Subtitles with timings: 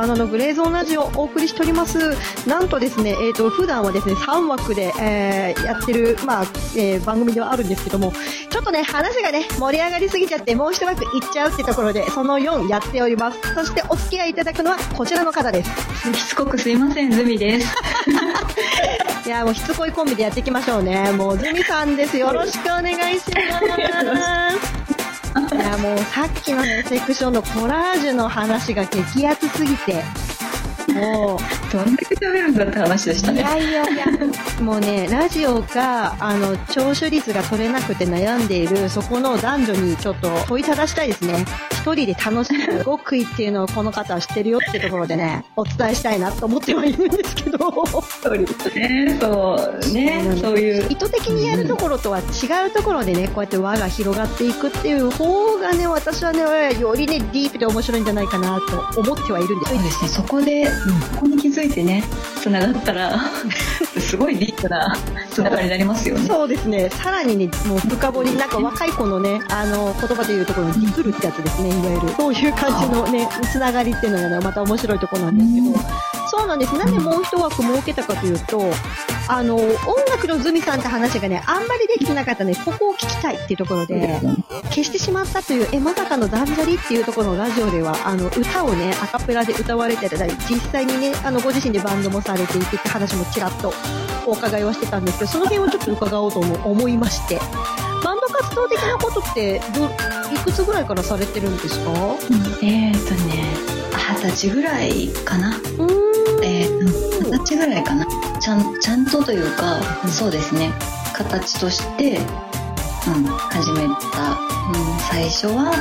[0.00, 1.98] 島野のグレーゾーンラジオをお送りしております。
[2.48, 6.44] なんとですね、えっ、ー、と、普段はですね、3枠で、えー、やってる、まあ、
[6.74, 8.10] えー、番組ではあるんですけども、
[8.48, 13.54] ちょっとね、話がね、盛り上がりすぎちゃって、もう一枠いっちゃうってところで、その4やっております。
[13.54, 15.70] そしてお付き合いいただくのはこちらの方です。
[16.14, 17.68] しつこくすいません、ズミです。
[19.26, 21.12] いや、もうしつこいコンビでやっていきましょうね。
[21.12, 22.16] もう、ズミさんです。
[22.16, 24.79] よろしくお願いします。
[25.52, 30.02] いや、もうさっきのね、セクションのコラージュの話が激アツすぎて、
[30.92, 31.38] もう、
[31.72, 33.40] どんだけ食べるんだって話でしたね。
[33.40, 34.06] いやいやいや、
[34.62, 41.44] もうね、ラジオが、あの、聴取率が取れなくて悩んでいる、そこの男女にちょっと問いただしたいですね。
[41.72, 47.58] 一人で楽しむ極意っていうのをこの方は知ってるよってところでね、お伝えしたいなと思ってはいるんですけど。
[47.86, 49.16] そうですね。
[49.20, 50.22] そうね。
[50.40, 50.86] そういう。
[50.90, 56.40] 意図的にやるところとは違うところでね、こうやって輪が広がっていくっていう方がね、私はね、
[56.78, 58.60] よりね、ディープで面白いんじゃないかな
[58.92, 59.74] と思ってはいるんです。
[59.74, 60.08] そうですね。
[60.08, 62.04] そこで、うん、ここに気づいてね、
[62.42, 63.20] 繋がったら、
[63.98, 64.96] すごいディープな
[65.38, 66.26] になりますよね。
[66.26, 66.90] そうですね。
[66.90, 71.70] さらにね、もう深掘り、なんか若い子のね、あの、言葉で言うところのディクルってやつですね。
[71.70, 75.78] いわゆるそういう感じのねつながりっていうのがねまた面白いところなんですけど、
[76.28, 78.62] そうなんですなんでもう一枠設けたかというと
[79.28, 79.70] あの音
[80.10, 84.18] 楽のズミさんって話がねあんまりできてなかったのでここを聞きたいっていうところで
[84.64, 93.72] 消してしまったというえまさかの断捨離っていうところのラジオではあの歌をねアカペラで歌われてたり実際にねあのご自身でバンドもされていてって話もちらっと
[94.26, 97.38] お伺いはしてたんですけどその辺をちょっと伺おうと思いまして。
[98.02, 99.84] バンド活動的なことってど
[100.34, 103.44] いくつぐらいからされてるんですか、うん、えっ、ー、とね
[104.14, 105.54] 二十歳ぐらいかな。
[106.42, 108.06] えー、二十歳ぐらいかな。
[108.40, 110.72] ちゃんちゃんとというか、うん、そうですね。
[111.14, 115.72] 形として、うん、始めた、うん、最初は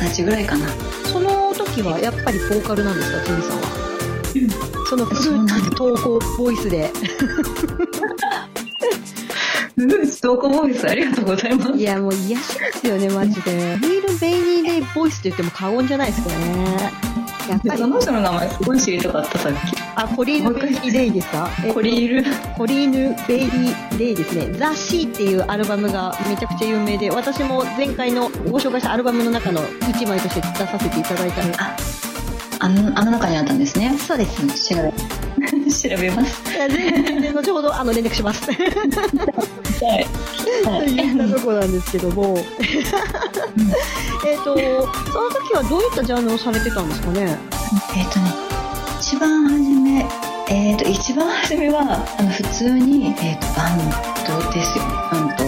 [0.00, 0.66] 二十歳ぐらいかな。
[1.04, 3.90] その時はやっぱりボーカルなんですかつみさんは、
[4.34, 6.90] うん、そのフルー投稿ボイスで
[10.06, 11.72] ストークボイスありがとうございます。
[11.72, 13.78] いや、もう癒しですよね、マジで。
[13.80, 16.90] リール・ベイニー・デイ・ボイスって言っても過言じゃないですかね。
[17.48, 17.80] やっぱり。
[17.80, 19.56] その人の名前すごい知りたかった、さっき。
[19.96, 21.48] あ、コリーヌ・ベイニー・デイですか？
[21.72, 22.24] コリール。
[22.56, 24.52] コリーヌ・ベイニー・デイですね。
[24.58, 31.54] ザ・シーっていうアルバムがめちゃくちゃ有名で、私も前回のご紹介したアルバムの中の一枚として出させていただいたの。
[32.60, 33.96] あ、あの、あの中にあったんですね。
[33.98, 34.74] そうです。
[34.74, 34.92] 調べ、
[35.70, 36.42] 調べます。
[36.44, 38.50] 全然後ほどあの連絡します。
[38.50, 40.06] はい。
[40.64, 42.36] といったとこなんですけども、
[44.26, 47.38] えっと、その時はどういったジャンルをされてたんですかね？
[47.96, 48.32] えっ、とね、
[49.00, 50.06] 一番初め、
[50.48, 53.78] えっ、と、一番初めは、あの、普通に、えっ、と、バン
[54.44, 54.84] ドですよ。
[55.10, 55.44] バンド、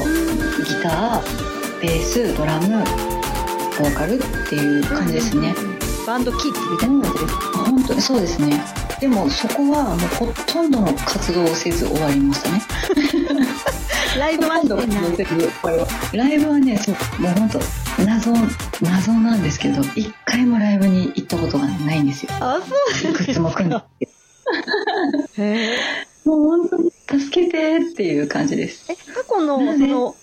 [0.65, 2.83] ギター、ベース、ドラム、
[3.79, 5.55] ボーカルっていう感じですね。
[6.06, 8.60] バンドキッズみたいな感じです本当にそうですね。
[9.00, 12.62] でもそこはもうほとんどの活動をせず終わりましたね。
[14.18, 14.60] ライブは？
[16.12, 17.58] ライブはね、そう、もう本当
[18.04, 18.32] 謎、
[18.82, 22.30] 謎なんですけど、一回もライブに行ったことがないんですよ。
[22.40, 23.40] あ、そうですか？
[23.40, 23.76] も組んで。
[25.38, 25.78] へ
[26.24, 28.92] もう本当に助けてっていう感じです。
[28.92, 30.14] え、過去の、その、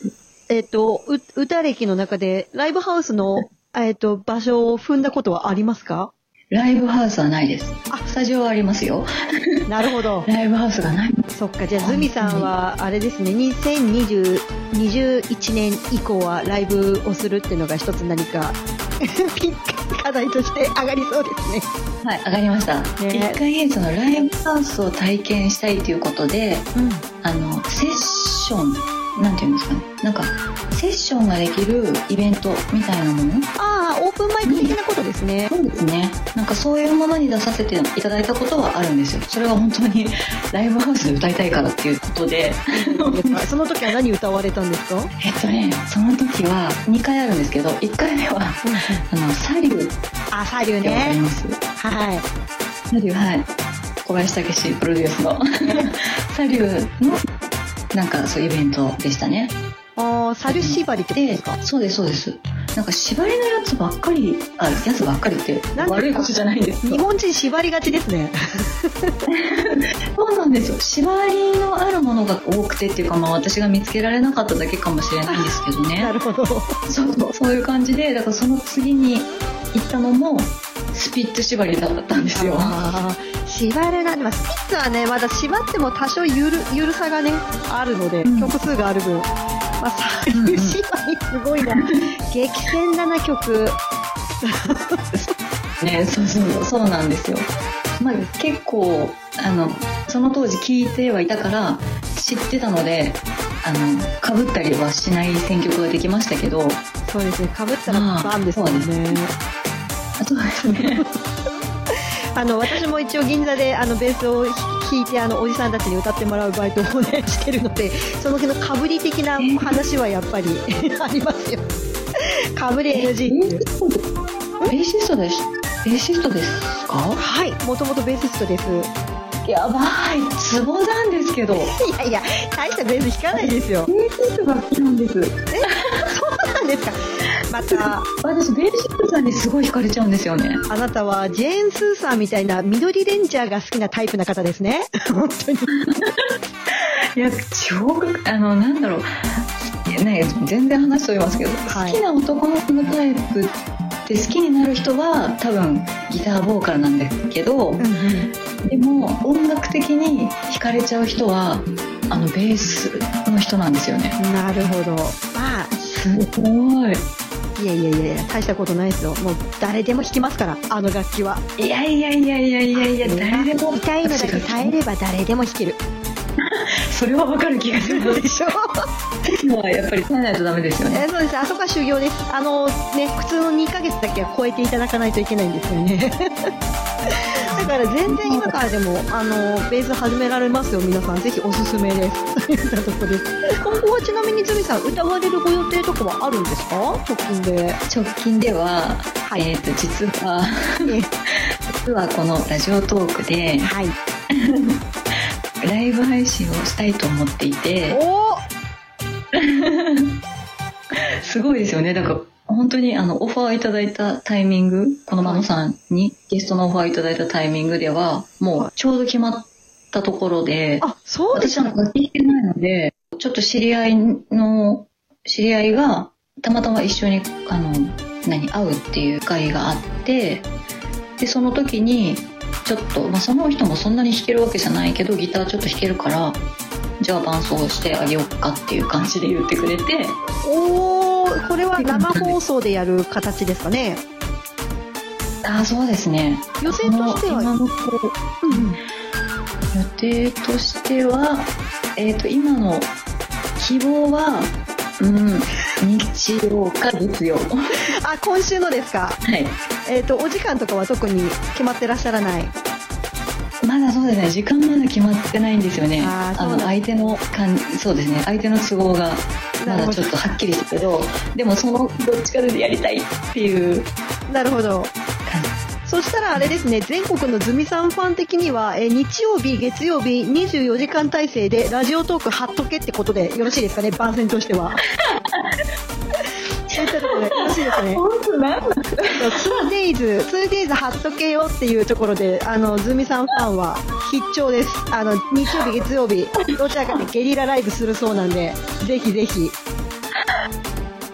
[0.50, 6.12] えっ、ー、と、う、歌歴の中で、ライブハウスの、えっ、ー、と、場所を踏んだことはありますか？
[6.50, 7.72] ライブハウスはないです。
[7.92, 9.06] あ、スタジオはありますよ。
[9.70, 10.24] なるほど。
[10.28, 11.14] ライブハウスがない。
[11.28, 18.52] そっか、じゃあ、ズミさんは、あれですね、2021年以降はライブをするっていうのが一つ何か
[20.02, 21.62] 課題として上がりそうですね。
[22.04, 22.82] はい、上がりました。
[22.98, 26.90] 一、ね、回、そのライブハウスを体験したいということで、うん、
[27.22, 28.76] あの、セッション、
[29.22, 29.82] なんていうんですかね。
[30.04, 30.24] なんか、
[30.72, 33.34] セッションができるイベントみたいなもの？
[33.58, 35.48] ああ、オープンマイク的なことですね。
[35.50, 36.10] そうですね。
[36.36, 39.22] なんかそういうものに出させていただいたことはあるんですよ。
[39.28, 40.08] それは本当に
[40.54, 42.54] ライブハウスで歌いたいからっていうことで。
[43.50, 45.04] その時は何歌われたんですか？
[45.26, 48.42] えっとね、その時は2回あるんですけど、1回目は、
[49.12, 49.92] あの、サリュー。
[50.32, 51.22] あ、サリューね。
[51.76, 52.20] はい。
[52.90, 53.44] サリュー、はい。
[54.06, 55.40] 小林武史プロデュースの
[56.36, 57.16] サリューの
[58.00, 59.50] なんかそういうイベントでしたね。
[59.98, 62.34] ああ、猿縛りってことですか、そうです、そうです。
[62.78, 68.32] なんか縛りのやつばっかり、あ、やつばっかりって悪いことじゃないんです日本人縛りがちですね。
[70.16, 70.80] そうなんですよ。
[70.80, 76.00] 縛りのあるものが多くてっていうか、まあ私が見つけられなかっただけかもしれないんですけどね。
[76.04, 76.46] なるほど。
[76.46, 79.16] そうそう、いう感じで、だからその次に
[79.74, 80.40] 行ったのも、
[80.94, 82.58] スピッツ縛りだったんですよ。
[83.60, 87.34] 縛れない、まあ、スピッツはね、まだ縛っても多少ゆる、ゆるさがね、
[87.70, 89.18] あるので、うん、曲数がある分。
[89.18, 89.24] ま
[89.88, 89.92] あ、
[90.24, 91.76] 最終縛りすごいな。
[92.34, 93.68] 激戦だな、曲。
[95.84, 97.38] ねそうそうそうなんですよ。
[98.02, 99.70] まあ結構あの
[100.08, 101.78] その当時聞いてはいたから
[102.16, 103.14] 知ってたので
[103.66, 106.68] あのかぶったりはしない選曲ができましたけど。
[107.12, 109.14] そうですねかぶったらバンですもんね。
[110.26, 111.06] そうですね
[112.40, 117.92] あの私も一応銀座であのベースを弾いてあのおじさんたちに歌ってもらうバイトをね してるので
[118.24, 120.48] その辺のかぶり的な話はやっぱり
[121.02, 121.60] ありますよ。
[122.56, 123.60] かぶり NG っていう。
[124.62, 125.36] ベーシストです。
[125.86, 126.50] ベーシストです
[126.88, 126.94] か？
[126.96, 127.52] はい。
[127.66, 128.64] もともとベーシストです。
[129.50, 129.80] やば
[130.16, 130.36] い。
[130.38, 131.56] ツボなんですけど。
[131.60, 131.60] い
[131.98, 132.22] やいや
[132.56, 133.86] 大したベース弾かないですよ。
[133.88, 135.20] ベーシストが好きなんです
[137.76, 140.56] また私ベーシストさんにすごい惹かれちゃうんですよね。
[140.70, 144.82] あなたはジェーン・スーさんみたいな緑レンジャーが好きなタイプな方ですね。
[145.14, 145.58] 本当に。
[147.16, 147.32] いや
[147.68, 149.04] 超あのなんだろう。
[150.04, 151.92] ね全然話しておりますけど、はい。
[151.92, 153.48] 好きな男の子のタイプっ
[154.08, 155.82] て好きになる人は多分
[156.12, 157.76] ギターボーカルなんだけど、
[158.70, 161.62] でも音楽的に惹かれちゃう人は
[162.10, 162.92] あのベース
[163.30, 164.12] の人なんですよね。
[164.34, 164.96] なるほど。
[165.36, 166.94] まあすごい
[167.62, 169.14] いやいやいやいや大したことないですよ。
[169.16, 171.38] もう誰でも弾きますからあの楽器は。
[171.58, 173.74] いやいやいやいやいやいや誰でも。
[173.76, 175.76] 痛いのだけ耐えれば誰でも弾ける。
[176.92, 178.22] それはわかる気がする。
[178.22, 178.48] でしょ？
[179.48, 181.06] のはやっぱり耐えないとダメですよね。
[181.06, 181.38] えーそうです。
[181.38, 182.14] あそこは修行です。
[182.34, 186.12] あのね普通の2ヶ月だけは超えていただかないといけないんですよね
[187.60, 190.82] だから全然今からでもあのベース始められますよ。
[190.82, 192.48] 皆さんぜひおすすめです。
[192.48, 193.24] といったとこです。
[193.64, 196.76] 今後はちなみにズミさん歌われるご予定とかはあるんですか？
[197.08, 198.98] 直近で直近では、
[199.30, 199.50] はい。
[199.50, 200.42] えっ、と実は
[200.82, 201.02] え
[201.86, 203.88] 実はこのラジオトークではい。
[205.68, 207.98] ライブ配信をしたいと思っていて。
[208.02, 208.38] お
[211.22, 211.94] すごいですよね。
[211.94, 212.16] だから
[212.50, 219.46] 本当にあのオファーいただいたタイミングこのマノさんにゲストのオファーいただいたタイミングではもうちょうど決まっ
[219.92, 224.88] たところであそうです私は楽器弾けないのでちょっと知り合いの
[225.26, 226.12] 知り合いが
[226.42, 227.72] たまたま一緒にあの
[228.28, 230.42] 何会うっていう会があって
[231.20, 232.16] でその時に
[232.66, 236.34] ちょっと、まあ、その人もそんなに弾けるわけじゃないけどギターちょっと弾けるから
[237.02, 239.84] じゃあ伴奏してあげようかっていう感じで言ってくれて
[240.48, 240.99] おー
[241.48, 243.98] これは生放送でやる形ですかね。
[245.46, 246.38] ああそうですね。
[246.62, 247.42] 予定としては。
[247.42, 247.74] 今のと
[248.44, 248.72] うん。
[249.76, 251.38] 予定としては
[251.96, 252.80] えっ、と今の
[253.60, 254.42] 希望は
[255.02, 255.40] うん
[255.88, 257.38] 日曜か月曜。
[258.04, 259.08] あ今週のですか？
[259.08, 259.46] はい。
[259.90, 262.48] えっ、とお時間とかは特に決まってらっしゃらない？
[263.70, 264.30] まだそうですね。
[264.32, 266.04] 時間まだ決まってないんですよね。
[266.04, 268.20] あの相手のかんそうですね。
[268.26, 269.14] 相手の都合が
[269.64, 271.00] まだちょっとはっきりしたけど
[271.36, 273.84] でもそのどっちかでやりたいっていう。
[274.34, 274.82] なるほど。
[274.82, 275.44] 感
[275.86, 276.80] そしたらあれですね。
[276.82, 283.92] 全国のズミさんファン的には、えー日曜日月曜日24時間体制でラジオトーク貼っとけってことでよろしいですかね。
[283.92, 284.76] 番宣としては
[286.80, 288.68] そういったところで楽しいですね本当なんだ
[289.70, 293.78] 2days、2days 貼っとけよっていうところで、あの、ズミさんファンは
[294.12, 294.70] 必聴です。
[294.92, 298.54] あの、日曜日、月曜日、どちらかでゲリラライブするそうなんで、
[298.86, 299.52] ぜひぜひ。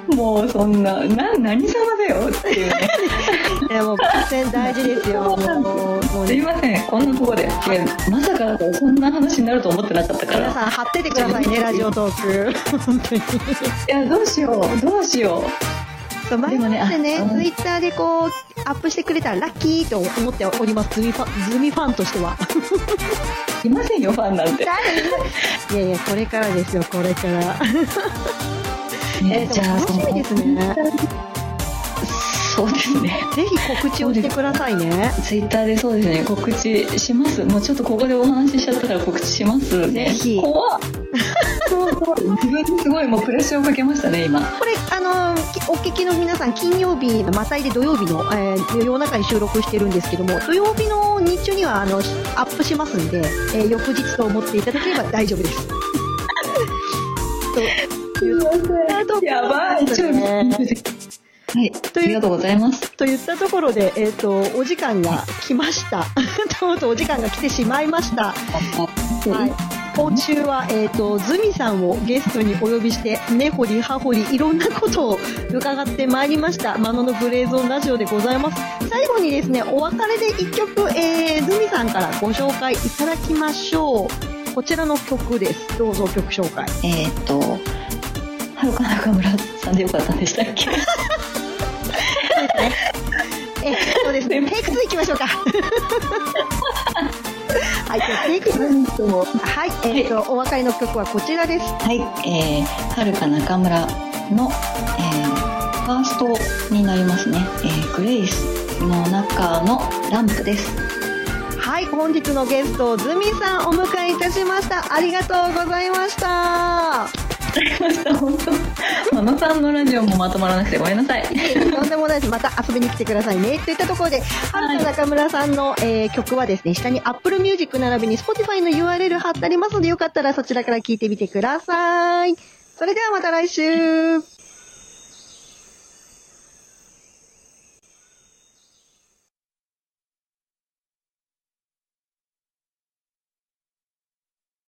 [0.15, 2.89] もうそんなな何様だよっていうね
[3.69, 5.21] いや、もう、番宣大事ですよ。
[5.21, 12.79] もう、もうね、すいませんこんなとこでいやまさかそんな話になると思ってなかったから皆さん貼っててくださいね、 ラジオトーク。
[12.85, 13.21] 本当に。
[13.21, 13.23] い
[13.87, 15.43] やどうしようどうしよ
[16.29, 18.31] そう、前もね、ツイッターでこう、
[18.65, 22.35] アップしてくれたらラッキーと思っております、ズミファン、ズミファンとしては。
[23.63, 28.54] ういませんよファンなんて、いやいや、これからですよ、これから。
[29.31, 30.75] えー、でも楽しみですね。
[32.55, 35.11] そうですねぜひ告知をしてくださいね。
[35.21, 40.79] ツイッターでそうですね告知しますもうちょっとここでお話ししちゃったから告知しますねぜひ怖っ
[41.67, 45.33] そうそう自分にすごいもうプレッシャーをかけましたね今これ、あの
[45.67, 55.67] お聞きの皆さん、金曜日、またいで土曜日の、えー夜中に収録してるんですけども、土曜日の日中には、あの、アップしますんで、えー翌日と思っていただければ大丈夫です。
[59.05, 59.85] とやばい
[61.55, 66.03] はいありがとうございますといったところで、えっ、と、お時間が来ました。
[66.59, 68.25] とうとうお時間が来てしまいました。
[68.25, 68.33] は
[69.47, 69.75] い。
[69.95, 75.19] 今週は、えっ、と、ズミさんをゲストにお呼びして、根掘り葉掘り、いろんなことを
[75.53, 76.77] 伺ってまいりました。
[76.77, 78.61] マノのグレーゾーンラジオでございます。
[78.89, 84.07] 最後にですね、お別れで一曲、えー、ズミさんからご紹介いただきましょ
[84.51, 84.53] う。
[84.53, 85.77] こちらの曲です。
[85.77, 86.65] どうぞ曲紹介。
[86.83, 87.74] えーっと
[88.55, 90.69] はるか中村さんでよかったんでしたっけ？
[93.65, 95.25] えっとでですね、テイク2いきましょうか。
[97.87, 98.85] はい、テイク2。
[99.39, 101.65] はい、えっ、と、お別れの曲はこちらです。
[101.65, 102.65] はい、えー、
[102.97, 103.79] はるか中村
[104.31, 104.51] の、
[104.99, 105.25] えー、
[105.83, 106.37] ファースト
[106.73, 107.39] になりますね。
[107.63, 108.43] えー、グレイス
[108.81, 109.81] の中の
[110.11, 110.71] ランプです。
[111.57, 114.85] はい、本日のゲスト、ズミさんお迎えいたしました。
[114.93, 117.24] ありがとうございました。
[117.55, 119.21] かりました本当。
[119.21, 121.23] 野さんのラジオもまとまらなくてごめんなさい。
[121.23, 122.31] とんでもないです。
[122.31, 123.59] また遊びに来てくださいね。
[123.59, 124.21] といったところで、
[124.51, 132.35] はるか中村さんの、えー曲はですね、下に Apple Music 並びに Spotify の URL 貼ってありますので、よかったらそちらから聞いてみてください。
[132.77, 134.34] それではまた来週